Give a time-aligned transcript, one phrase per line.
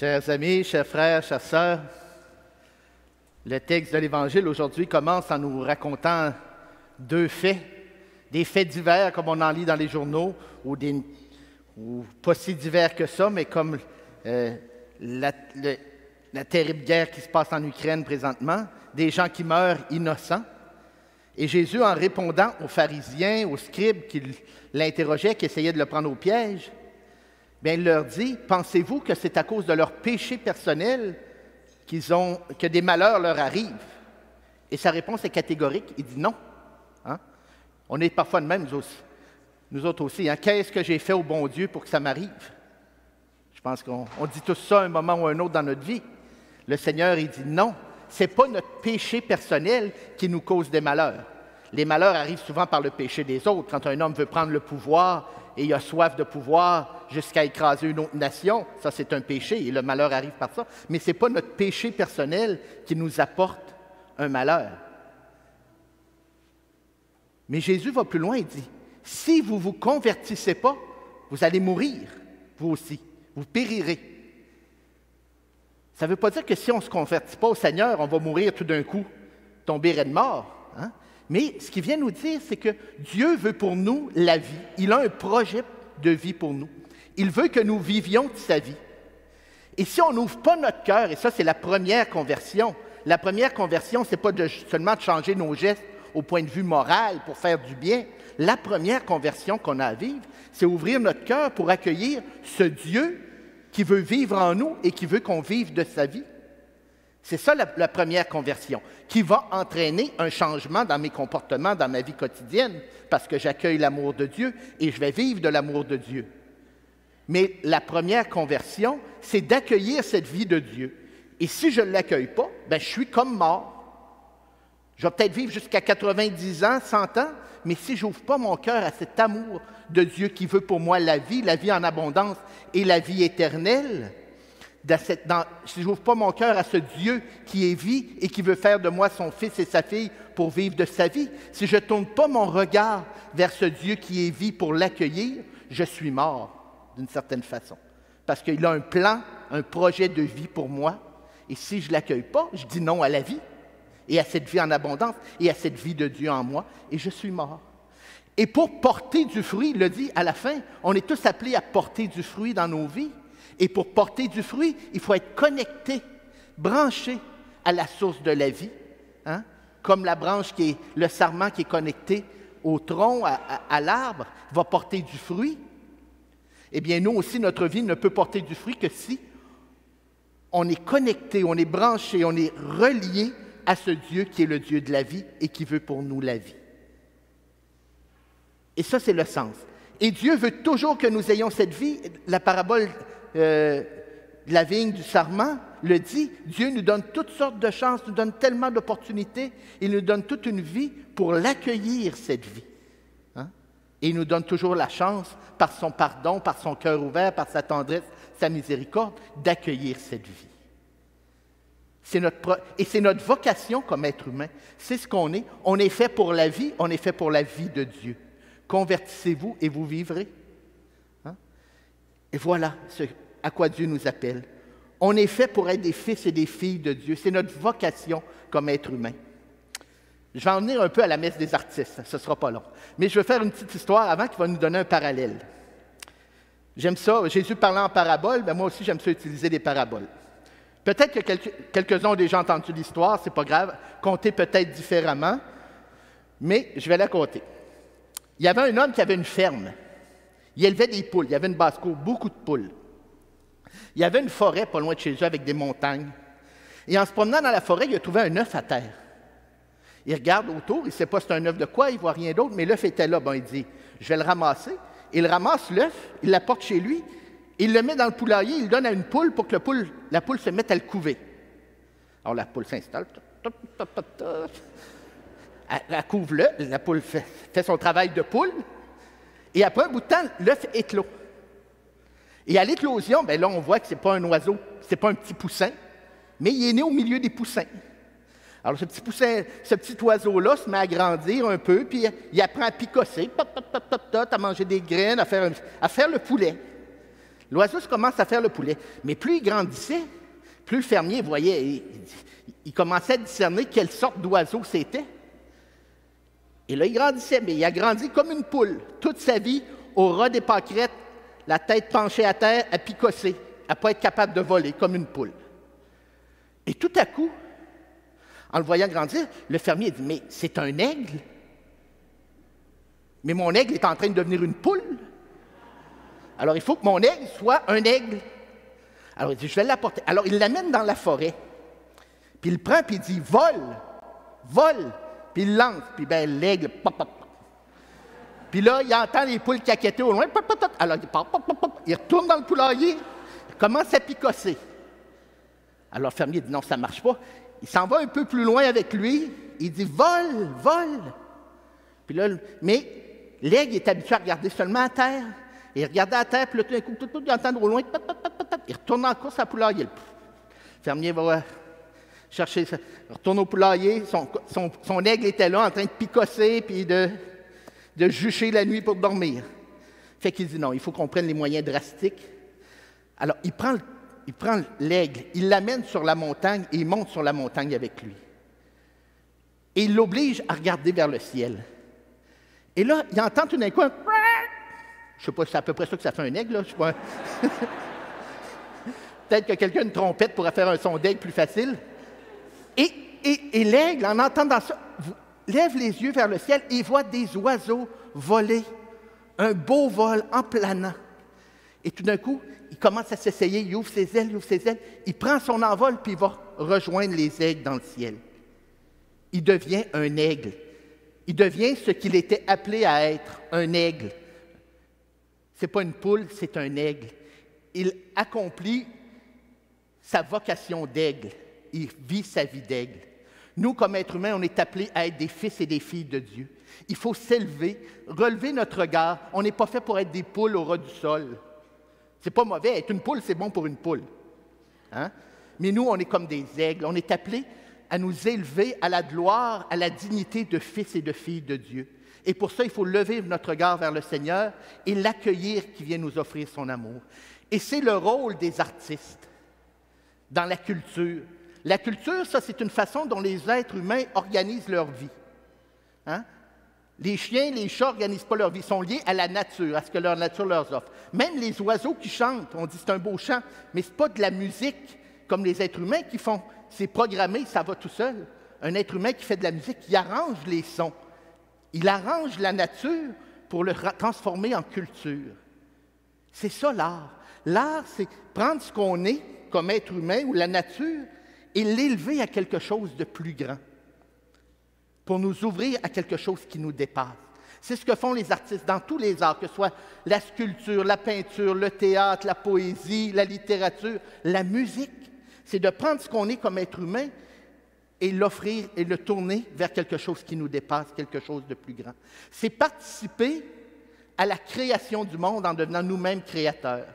[0.00, 1.80] Chers amis, chers frères, chers sœurs,
[3.44, 6.32] le texte de l'Évangile aujourd'hui commence en nous racontant
[6.98, 7.58] deux faits,
[8.32, 10.34] des faits divers comme on en lit dans les journaux,
[10.64, 11.02] ou, des,
[12.22, 13.78] pas si divers que ça, mais comme
[14.24, 14.56] euh,
[15.02, 20.44] la terrible guerre qui se passe en Ukraine présentement, des gens qui meurent innocents.
[21.36, 24.22] Et Jésus, en répondant aux pharisiens, aux scribes qui
[24.72, 26.72] l'interrogeaient, qui essayaient de le prendre au piège,
[27.62, 31.16] bien, il leur dit, pensez-vous que c'est à cause de leur péché personnel
[31.86, 33.74] qu'ils ont, que des malheurs leur arrivent?
[34.70, 35.92] Et sa réponse est catégorique.
[35.98, 36.34] Il dit non.
[37.04, 37.18] Hein?
[37.88, 38.82] On est parfois de même, nous,
[39.72, 40.28] nous autres aussi.
[40.28, 40.36] Hein?
[40.36, 42.30] Qu'est-ce que j'ai fait au bon Dieu pour que ça m'arrive?
[43.52, 46.02] Je pense qu'on dit tout ça un moment ou un autre dans notre vie.
[46.66, 47.74] Le Seigneur, il dit non.
[48.08, 51.24] Ce n'est pas notre péché personnel qui nous cause des malheurs.
[51.72, 53.68] Les malheurs arrivent souvent par le péché des autres.
[53.70, 57.90] Quand un homme veut prendre le pouvoir et il a soif de pouvoir jusqu'à écraser
[57.90, 60.66] une autre nation, ça c'est un péché et le malheur arrive par ça.
[60.88, 63.74] Mais ce n'est pas notre péché personnel qui nous apporte
[64.16, 64.70] un malheur.
[67.50, 68.66] Mais Jésus va plus loin et dit,
[69.04, 70.76] si vous ne vous convertissez pas,
[71.30, 72.08] vous allez mourir,
[72.58, 72.98] vous aussi,
[73.36, 74.00] vous périrez.
[75.92, 78.06] Ça ne veut pas dire que si on ne se convertit pas au Seigneur, on
[78.06, 79.04] va mourir tout d'un coup,
[79.66, 80.70] tomber de mort.
[80.78, 80.90] Hein?
[81.30, 84.44] Mais ce qu'il vient nous dire, c'est que Dieu veut pour nous la vie.
[84.78, 85.62] Il a un projet
[86.02, 86.68] de vie pour nous.
[87.16, 88.74] Il veut que nous vivions de sa vie.
[89.78, 92.74] Et si on n'ouvre pas notre cœur, et ça c'est la première conversion,
[93.06, 94.32] la première conversion, ce n'est pas
[94.68, 98.04] seulement de changer nos gestes au point de vue moral pour faire du bien.
[98.36, 103.20] La première conversion qu'on a à vivre, c'est ouvrir notre cœur pour accueillir ce Dieu
[103.70, 106.24] qui veut vivre en nous et qui veut qu'on vive de sa vie.
[107.22, 112.00] C'est ça la, première conversion, qui va entraîner un changement dans mes comportements, dans ma
[112.00, 115.96] vie quotidienne, parce que j'accueille l'amour de Dieu et je vais vivre de l'amour de
[115.96, 116.26] Dieu.
[117.28, 120.96] Mais la première conversion, c'est d'accueillir cette vie de Dieu.
[121.38, 123.76] Et si je ne l'accueille pas, ben, je suis comme mort.
[124.96, 127.30] Je vais peut-être vivre jusqu'à 90 ans, 100 ans,
[127.64, 129.60] mais si je n'ouvre pas mon cœur à cet amour
[129.90, 132.36] de Dieu qui veut pour moi la vie, la vie en abondance
[132.74, 134.12] et la vie éternelle,
[135.66, 138.54] si je n'ouvre pas mon cœur à ce Dieu qui est vie et qui veut
[138.54, 141.76] faire de moi son fils et sa fille pour vivre de sa vie, si je
[141.76, 143.04] ne tourne pas mon regard
[143.34, 147.76] vers ce Dieu qui est vie pour l'accueillir, je suis mort d'une certaine façon.
[148.26, 150.98] Parce qu'il a un plan, un projet de vie pour moi.
[151.48, 153.40] Et si je ne l'accueille pas, je dis non à la vie
[154.08, 156.98] et à cette vie en abondance et à cette vie de Dieu en moi et
[156.98, 157.60] je suis mort.
[158.36, 161.56] Et pour porter du fruit, il le dit à la fin, on est tous appelés
[161.56, 163.10] à porter du fruit dans nos vies.
[163.60, 166.00] Et pour porter du fruit, il faut être connecté,
[166.56, 167.18] branché
[167.62, 168.70] à la source de la vie,
[169.26, 169.44] hein?
[169.82, 172.24] comme la branche qui est, le sarment qui est connecté
[172.64, 175.58] au tronc, à, l'arbre, va porter du fruit.
[176.72, 179.20] Eh bien, nous aussi, notre vie ne peut porter du fruit que si
[180.52, 183.32] on est connecté, on est branché, on est relié
[183.66, 186.20] à ce Dieu qui est le Dieu de la vie et qui veut pour nous
[186.20, 186.54] la vie.
[188.76, 189.54] Et ça, c'est le sens.
[190.00, 192.00] Et Dieu veut toujours que nous ayons cette vie.
[192.26, 192.88] La parabole
[193.36, 193.82] euh,
[194.46, 198.32] la vigne du sarment le dit, Dieu nous donne toutes sortes de chances, nous donne
[198.32, 202.64] tellement d'opportunités, il nous donne toute une vie pour l'accueillir, cette vie.
[203.36, 203.48] Hein?
[204.02, 207.62] Il nous donne toujours la chance, par son pardon, par son cœur ouvert, par sa
[207.62, 208.02] tendresse,
[208.38, 210.46] sa miséricorde, d'accueillir cette vie.
[212.18, 214.48] Notre, et c'est notre vocation comme être humain.
[214.78, 215.44] C'est ce qu'on est.
[215.64, 218.16] On est fait pour la vie, on est fait pour la vie de Dieu.
[218.66, 220.26] Convertissez-vous et vous vivrez.
[222.32, 223.04] Et voilà ce
[223.42, 224.44] à quoi Dieu nous appelle.
[225.00, 227.16] On est fait pour être des fils et des filles de Dieu.
[227.16, 229.12] C'est notre vocation comme être humain.
[230.34, 232.50] Je vais en venir un peu à la messe des artistes, ce ne sera pas
[232.50, 232.62] long.
[232.98, 235.38] Mais je vais faire une petite histoire avant qui va nous donner un parallèle.
[236.76, 240.06] J'aime ça, Jésus parlant en parabole, mais moi aussi j'aime ça utiliser des paraboles.
[240.84, 241.32] Peut-être que
[241.72, 245.40] quelques-uns ont déjà entendu l'histoire, c'est pas grave, compter peut-être différemment,
[246.40, 247.42] mais je vais la compter.
[248.38, 249.72] Il y avait un homme qui avait une ferme.
[250.60, 251.24] Il élevait des poules.
[251.24, 252.68] Il y avait une basse-cour, beaucoup de poules.
[253.96, 256.10] Il y avait une forêt pas loin de chez eux avec des montagnes.
[256.86, 258.92] Et en se promenant dans la forêt, il a trouvé un œuf à terre.
[260.04, 262.12] Il regarde autour, il ne sait pas c'est un œuf de quoi, il ne voit
[262.12, 263.20] rien d'autre, mais l'œuf était là.
[263.20, 263.64] Bon, il dit
[263.98, 264.76] Je vais le ramasser.
[265.14, 267.02] Il ramasse l'œuf, il l'apporte chez lui,
[267.58, 269.56] il le met dans le poulailler, il le donne à une poule pour que
[270.10, 271.16] la poule se mette à le couver.
[272.22, 273.06] Alors la poule s'installe.
[275.70, 277.24] Elle, couvre le, la poule fait,
[277.62, 278.52] son travail de poule,
[279.54, 281.06] et après un bout de temps, l'œuf éclot.
[282.46, 284.96] Et à l'éclosion, bien là, on voit que ce n'est pas un oiseau, ce n'est
[284.96, 285.70] pas un petit poussin,
[286.38, 287.64] mais il est né au milieu des poussins.
[288.62, 292.40] Alors, ce petit poussin, ce petit oiseau-là se met à grandir un peu, puis il
[292.42, 293.30] apprend à picosser,
[294.12, 295.50] à manger des graines, à faire,
[295.80, 296.56] à faire le poulet.
[297.50, 298.76] L'oiseau commence à faire le poulet.
[299.02, 300.02] Mais plus il grandissait,
[300.64, 301.82] plus le fermier voyait,
[302.64, 305.04] il commençait à discerner quelle sorte d'oiseau c'était.
[306.70, 308.80] Et là, il grandissait, mais il a grandi comme une poule.
[309.00, 309.60] Toute sa vie,
[309.96, 310.92] au ras des pâquerettes,
[311.48, 313.34] la tête penchée à terre, à picosser,
[313.68, 315.32] à ne pas être capable de voler comme une poule.
[316.64, 317.28] Et tout à coup,
[318.52, 321.18] en le voyant grandir, le fermier dit Mais c'est un aigle
[323.24, 324.96] Mais mon aigle est en train de devenir une poule.
[326.38, 328.18] Alors il faut que mon aigle soit un aigle.
[329.16, 330.02] Alors il dit Je vais l'apporter.
[330.06, 331.34] Alors il l'amène dans la forêt.
[332.40, 333.76] Puis il le prend, puis il dit Vole,
[334.44, 334.92] vole.
[335.32, 337.08] Puis il lance, puis ben, l'aigle, pop, pop,
[338.50, 341.80] Puis là, il entend les poules caqueter au loin, pop, pop, Alors il pop, pop,
[341.86, 342.96] il retourne dans le poulailler,
[343.48, 344.56] il commence à picosser.
[345.92, 347.18] Alors le fermier dit non, ça ne marche pas.
[347.62, 351.12] Il s'en va un peu plus loin avec lui, il dit vole, vole.
[352.06, 352.28] Puis là,
[352.62, 355.24] mais l'aigle est habitué à regarder seulement à terre.
[355.74, 357.82] il regarde à terre, puis là, tout d'un coup, tout, tout, il entend au loin,
[358.68, 359.84] il retourne en course à poulailler.
[359.84, 361.42] Le fermier va
[362.30, 362.66] chercher,
[363.10, 367.10] retourne au poulailler, son, aigle était là en train de picosser puis de,
[367.96, 369.42] de jucher la nuit pour dormir.
[370.18, 372.22] Fait qu'il dit non, il faut qu'on prenne les moyens drastiques.
[373.18, 373.76] Alors, il prend,
[374.78, 378.14] l'aigle, il l'amène sur la montagne et il monte sur la montagne avec lui.
[379.74, 381.64] Et il l'oblige à regarder vers le ciel.
[382.76, 383.92] Et là, il entend tout d'un coup un...
[385.18, 386.62] Je sais pas c'est à peu près ça que ça fait un aigle, là.
[386.62, 386.92] Je sais pas.
[389.28, 391.76] Peut-être que quelqu'un, une trompette, pourrait faire un son d'aigle plus facile.
[392.76, 394.78] Et, l'aigle, en entendant ça,
[395.46, 398.62] lève les yeux vers le ciel et voit des oiseaux voler,
[399.38, 400.94] un beau vol en planant.
[401.84, 402.40] Et tout d'un coup,
[402.70, 405.62] il commence à s'essayer, il ouvre ses ailes, il ouvre ses ailes, il prend son
[405.62, 408.16] envol, puis il va rejoindre les aigles dans le ciel.
[409.32, 410.52] Il devient un aigle.
[411.26, 414.10] Il devient ce qu'il était appelé à être, un aigle.
[415.56, 417.08] Ce n'est pas une poule, c'est un aigle.
[417.74, 418.86] Il accomplit
[420.02, 421.30] sa vocation d'aigle
[421.72, 423.00] il vit sa vie d'aigle.
[423.56, 426.18] Nous, comme êtres humains, on est appelés à être des fils et des filles de
[426.18, 426.48] Dieu.
[426.88, 429.18] Il faut s'élever, relever notre regard.
[429.32, 431.36] On n'est pas fait pour être des poules au ras du sol.
[432.20, 432.78] C'est pas mauvais.
[432.78, 434.02] Être une poule, c'est bon pour une poule.
[434.92, 435.10] Hein?
[435.58, 436.86] Mais nous, on est comme des aigles.
[436.86, 437.44] On est appelés
[437.90, 441.56] à nous élever à la gloire, à la dignité de fils et de filles de
[441.56, 441.88] Dieu.
[442.24, 444.52] Et pour ça, il faut lever notre regard vers le Seigneur
[444.86, 447.00] et l'accueillir qui vient nous offrir son amour.
[447.50, 449.28] Et c'est le rôle des artistes
[450.30, 451.22] dans la culture,
[451.64, 455.10] la culture, ça, c'est une façon dont les êtres humains organisent leur vie.
[456.06, 456.24] Hein?
[456.98, 459.82] Les chiens, les chats n'organisent pas leur vie, ils sont liés à la nature, à
[459.82, 460.90] ce que leur nature leur offre.
[461.12, 463.40] Même les oiseaux qui chantent, on dit c'est un beau chant,
[463.72, 466.42] mais ce n'est pas de la musique comme les êtres humains qui font.
[466.68, 468.26] C'est programmé, ça va tout seul.
[468.62, 470.92] Un être humain qui fait de la musique, il arrange les sons.
[471.72, 473.12] Il arrange la nature
[473.48, 475.34] pour le transformer en culture.
[476.32, 477.12] C'est ça l'art.
[477.46, 481.04] L'art, c'est prendre ce qu'on est comme être humain ou la nature
[481.54, 483.58] et l'élever à quelque chose de plus grand,
[485.04, 487.08] pour nous ouvrir à quelque chose qui nous dépasse.
[487.60, 489.74] C'est ce que font les artistes dans tous les arts, que ce soit
[490.06, 494.90] la sculpture, la peinture, le théâtre, la poésie, la littérature, la musique.
[495.44, 497.08] C'est de prendre ce qu'on est comme être humain
[498.00, 501.74] et l'offrir et le tourner vers quelque chose qui nous dépasse, quelque chose de plus
[501.74, 501.92] grand.
[502.30, 503.44] C'est participer
[504.16, 506.86] à la création du monde en devenant nous-mêmes créateurs.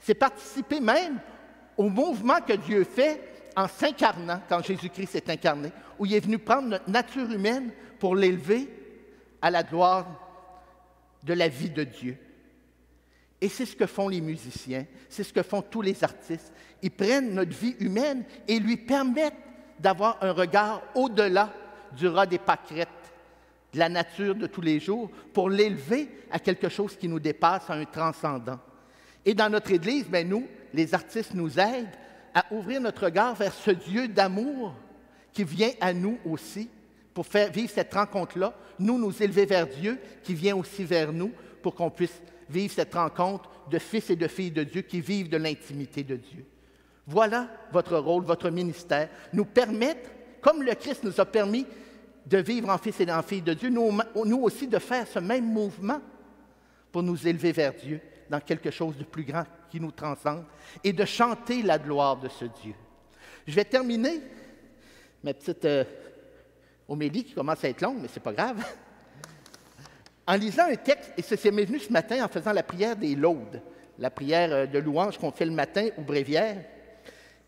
[0.00, 1.20] C'est participer même
[1.76, 6.38] au mouvement que Dieu fait en s'incarnant, quand Jésus-Christ s'est incarné, où il est venu
[6.38, 8.68] prendre notre nature humaine pour l'élever
[9.40, 10.06] à la gloire
[11.22, 12.16] de la vie de Dieu.
[13.40, 16.52] Et c'est ce que font les musiciens, c'est ce que font tous les artistes.
[16.80, 19.34] Ils prennent notre vie humaine et lui permettent
[19.80, 21.52] d'avoir un regard au-delà
[21.96, 22.88] du ras des pâquerettes,
[23.72, 27.68] de la nature de tous les jours, pour l'élever à quelque chose qui nous dépasse,
[27.68, 28.60] à un transcendant.
[29.24, 31.98] Et dans notre Église, ben nous, les artistes nous aident
[32.34, 34.74] à ouvrir notre regard vers ce Dieu d'amour
[35.32, 36.68] qui vient à nous aussi
[37.14, 41.32] pour faire vivre cette rencontre-là, nous nous élever vers Dieu qui vient aussi vers nous
[41.62, 45.28] pour qu'on puisse vivre cette rencontre de fils et de filles de Dieu qui vivent
[45.28, 46.44] de l'intimité de Dieu.
[47.06, 50.10] Voilà votre rôle, votre ministère, nous permettre,
[50.40, 51.66] comme le Christ nous a permis
[52.26, 53.90] de vivre en fils et en filles de Dieu, nous,
[54.24, 56.00] nous aussi de faire ce même mouvement
[56.90, 58.00] pour nous élever vers Dieu
[58.32, 60.44] dans quelque chose de plus grand qui nous transcende
[60.82, 62.72] et de chanter la gloire de ce Dieu.
[63.46, 64.22] Je vais terminer
[65.22, 65.84] ma petite euh,
[66.88, 68.64] homélie qui commence à être longue, mais ce n'est pas grave,
[70.26, 73.14] en lisant un texte, et c'est m'est venu ce matin en faisant la prière des
[73.14, 73.60] laudes,
[73.98, 76.64] la prière euh, de louange qu'on fait le matin au bréviaire.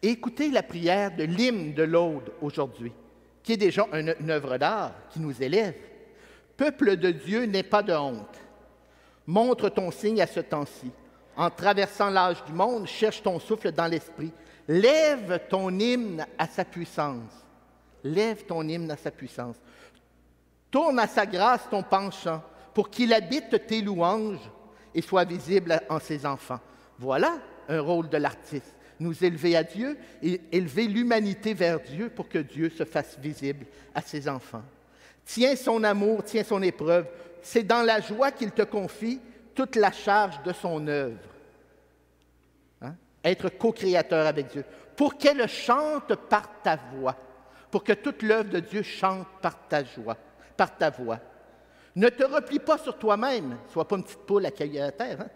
[0.02, 2.92] Écoutez la prière de l'hymne de l'aude aujourd'hui,
[3.42, 5.76] qui est déjà une œuvre d'art qui nous élève.
[6.58, 8.43] Peuple de Dieu n'est pas de honte.
[9.26, 10.90] Montre ton signe à ce temps-ci.
[11.36, 14.30] en traversant l'âge du monde, cherche ton souffle dans l'esprit.
[14.68, 17.32] Lève ton hymne à sa puissance.
[18.04, 19.56] Lève ton hymne à sa puissance.
[20.70, 24.50] Tourne à sa grâce ton penchant pour qu'il habite tes louanges
[24.94, 26.60] et soit visible en ses enfants.
[26.98, 27.38] Voilà
[27.68, 28.74] un rôle de l'artiste.
[29.00, 33.66] Nous élever à Dieu et élever l'humanité vers Dieu pour que Dieu se fasse visible
[33.94, 34.62] à ses enfants.
[35.24, 37.06] Tiens son amour, tiens son épreuve.
[37.44, 39.20] C'est dans la joie qu'il te confie
[39.54, 41.18] toute la charge de son œuvre.
[42.80, 42.94] Hein?
[43.22, 44.64] Être co-créateur avec Dieu.
[44.96, 47.14] Pour qu'elle chante par ta voix.
[47.70, 50.16] Pour que toute l'œuvre de Dieu chante par ta joie,
[50.56, 51.18] par ta voix.
[51.94, 55.20] Ne te replie pas sur toi-même, sois pas une petite poule à cailler à terre,
[55.20, 55.30] hein?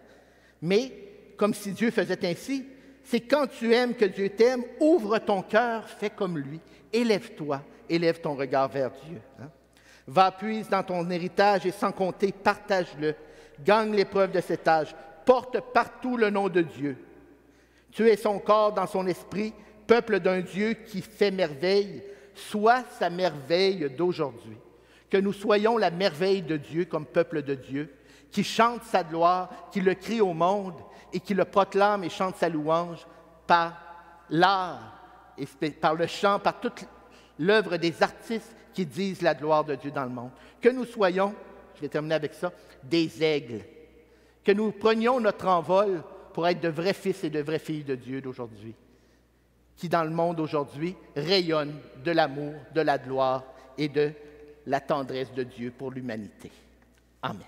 [0.63, 0.91] mais
[1.37, 2.65] comme si Dieu faisait ainsi,
[3.03, 6.59] c'est quand tu aimes que Dieu t'aime, ouvre ton cœur, fais comme lui,
[6.91, 9.21] élève-toi, élève ton regard vers Dieu.
[9.39, 9.49] Hein?
[10.09, 13.15] Va, puise dans ton héritage et sans compter, partage-le.
[13.63, 14.95] Gagne l'épreuve de cet âge.
[15.25, 16.97] Porte partout le nom de Dieu.
[17.91, 19.53] Tu es son corps dans son esprit,
[19.85, 22.03] peuple d'un Dieu qui fait merveille.
[22.33, 24.57] Sois sa merveille d'aujourd'hui
[25.09, 27.93] que nous soyons la merveille de Dieu comme peuple de Dieu,
[28.31, 30.75] qui chante sa gloire, qui le crie au monde
[31.11, 33.05] et qui le proclame et chante sa louange
[33.47, 33.73] par
[34.29, 34.95] l'art
[35.79, 36.85] par le chant, par toute
[37.39, 40.31] l'œuvre des artistes qui disent la gloire de Dieu dans le monde.
[40.61, 41.33] Que nous soyons,
[41.75, 42.51] je vais terminer avec ça,
[42.83, 43.61] des aigles.
[44.43, 46.03] Que nous prenions notre envol
[46.33, 48.75] pour être de vrais fils et de vraies filles de Dieu d'aujourd'hui,
[49.75, 53.43] qui dans le monde aujourd'hui rayonnent de l'amour, de la gloire
[53.77, 54.11] et de
[54.65, 56.51] la tendresse de Dieu pour l'humanité.
[57.21, 57.45] Amen.